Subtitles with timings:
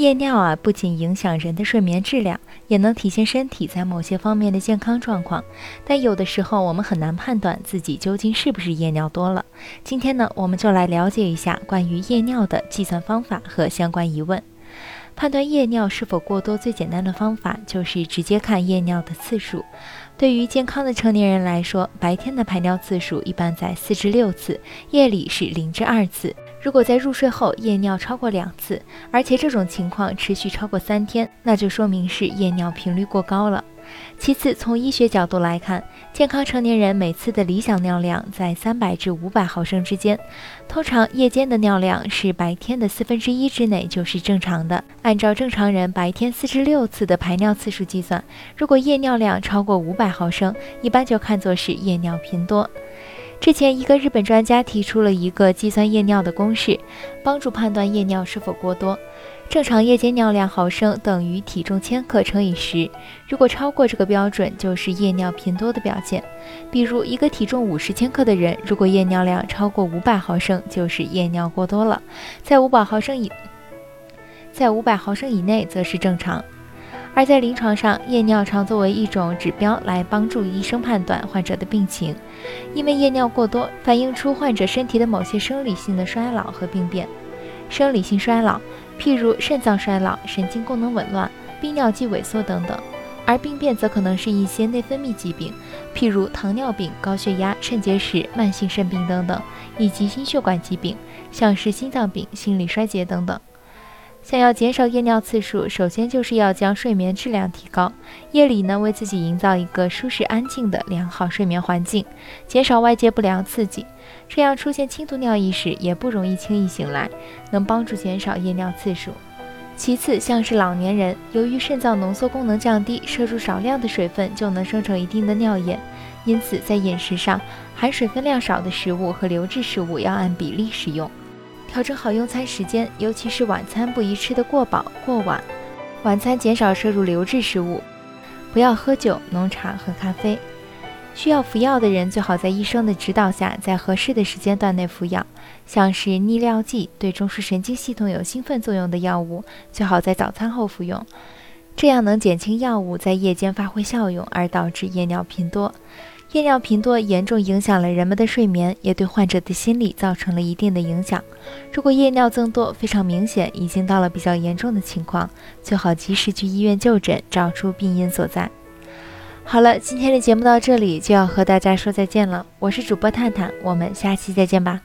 [0.00, 5.44] 夜尿啊，不仅影响人的睡眠质量，也能体现身体在某些方面的健康状况。
[5.84, 9.44] 但有的时候，我们很难判断自己究竟是不是夜尿多了。
[9.84, 14.42] 今天呢，我们就来了解一下关于夜尿的计算方法和相关疑问。
[15.14, 19.62] 判断夜尿是否过多，最简单的方法就是直接看夜尿的次数。
[20.16, 24.58] 对于健康的成年人来说，白天的排尿次数一般在四至六次，
[24.92, 26.34] 夜里是零至二次。
[26.62, 33.64] 如果在入睡后夜尿超过两次，而且这种情况持续超过三天，那就说明是夜尿频率过高了。
[34.18, 40.18] 其次，从医学角度来看，健康成年人每次的理想尿量在三百至五百毫升之间，
[40.68, 44.84] 通常夜间的尿量是白天的四分之一之内就是正常的。
[45.02, 48.22] 按照正常人白天四至六次的排尿次数计算，
[48.54, 52.68] 如果夜尿量超过五百毫升，一般就看作是夜尿频多。
[53.40, 56.78] 之前，一个日本专家提出了一个计算夜尿的公式，
[57.24, 58.98] 帮助判断夜尿是否过多。
[59.48, 62.88] 正常夜间尿量毫升等于体重千克乘以十，
[63.26, 66.22] 如果超过这个标准，就是夜尿频多的表现。
[66.70, 71.98] 比如，一个体重五十千克的人，如果夜尿量超过五百毫升，就是夜尿过多了；
[72.42, 73.32] 在五百毫升以
[74.52, 76.44] 在五百毫升以内，则是正常。
[77.14, 82.14] 而在临床上，夜尿常作为一种指标来帮助医生判断患者的病情，
[82.72, 87.06] 因为夜尿过多反映出患者身体的某些生理性的衰老和病变。
[87.68, 88.60] 生理性衰老，
[88.98, 91.30] 譬如肾脏衰老、神经功能紊乱、
[91.60, 92.76] 泌尿肌萎缩等等；
[93.26, 95.52] 而病变则可能是一些内分泌疾病，
[95.94, 99.40] 譬如糖尿病、高血压、肾结石、慢性肾病等等，
[99.78, 100.96] 以及心血管疾病，
[101.30, 103.38] 像是心脏病、心力衰竭等等。
[104.22, 107.90] 想要减少夜尿次数，首先就是要将睡眠质量提高。
[108.32, 112.04] 夜里呢，为自己营造一个舒适安静的良好睡眠环境，
[112.46, 113.86] 减少外界不良刺激，
[114.28, 117.10] 这样出现轻度尿意时也不容易轻易醒来，
[117.50, 119.10] 能帮助减少夜尿次数。
[119.74, 125.78] 其次，像是老年人，由于肾脏浓缩功能降低，摄入少量的水分就能生成一定的尿液，
[126.26, 127.40] 因此在饮食上，
[127.74, 131.10] 含水分量少的食物和流质食物要按比例食用。
[131.72, 135.42] 调整好用餐时间，尤其是晚餐不宜吃得过饱过晚。
[136.02, 137.80] 晚餐减少摄入流质食物，
[138.52, 140.36] 不要喝酒、浓茶和咖啡。
[141.14, 145.24] 需要服药的人最好在医生的指导下，在合适的时间段内服药。
[145.64, 151.06] 像是利尿剂对中枢神经系统有兴奋作用的药物，最好在早餐后服用，
[151.76, 155.72] 这样能减轻药物在夜间发挥效用而导致夜尿频多。
[156.32, 161.22] 夜尿频多严重影响了人们的睡眠，也对患者的心理造成了一定的影响。
[161.72, 165.28] 如果夜尿增多非常明显，已经到了比较严重的情况，
[165.60, 168.48] 最好及时去医院就诊，找出病因所在。
[169.42, 174.80] 好了，今天的节目到这里就要和大家说再见了，我是主播探探，我们下期再见吧。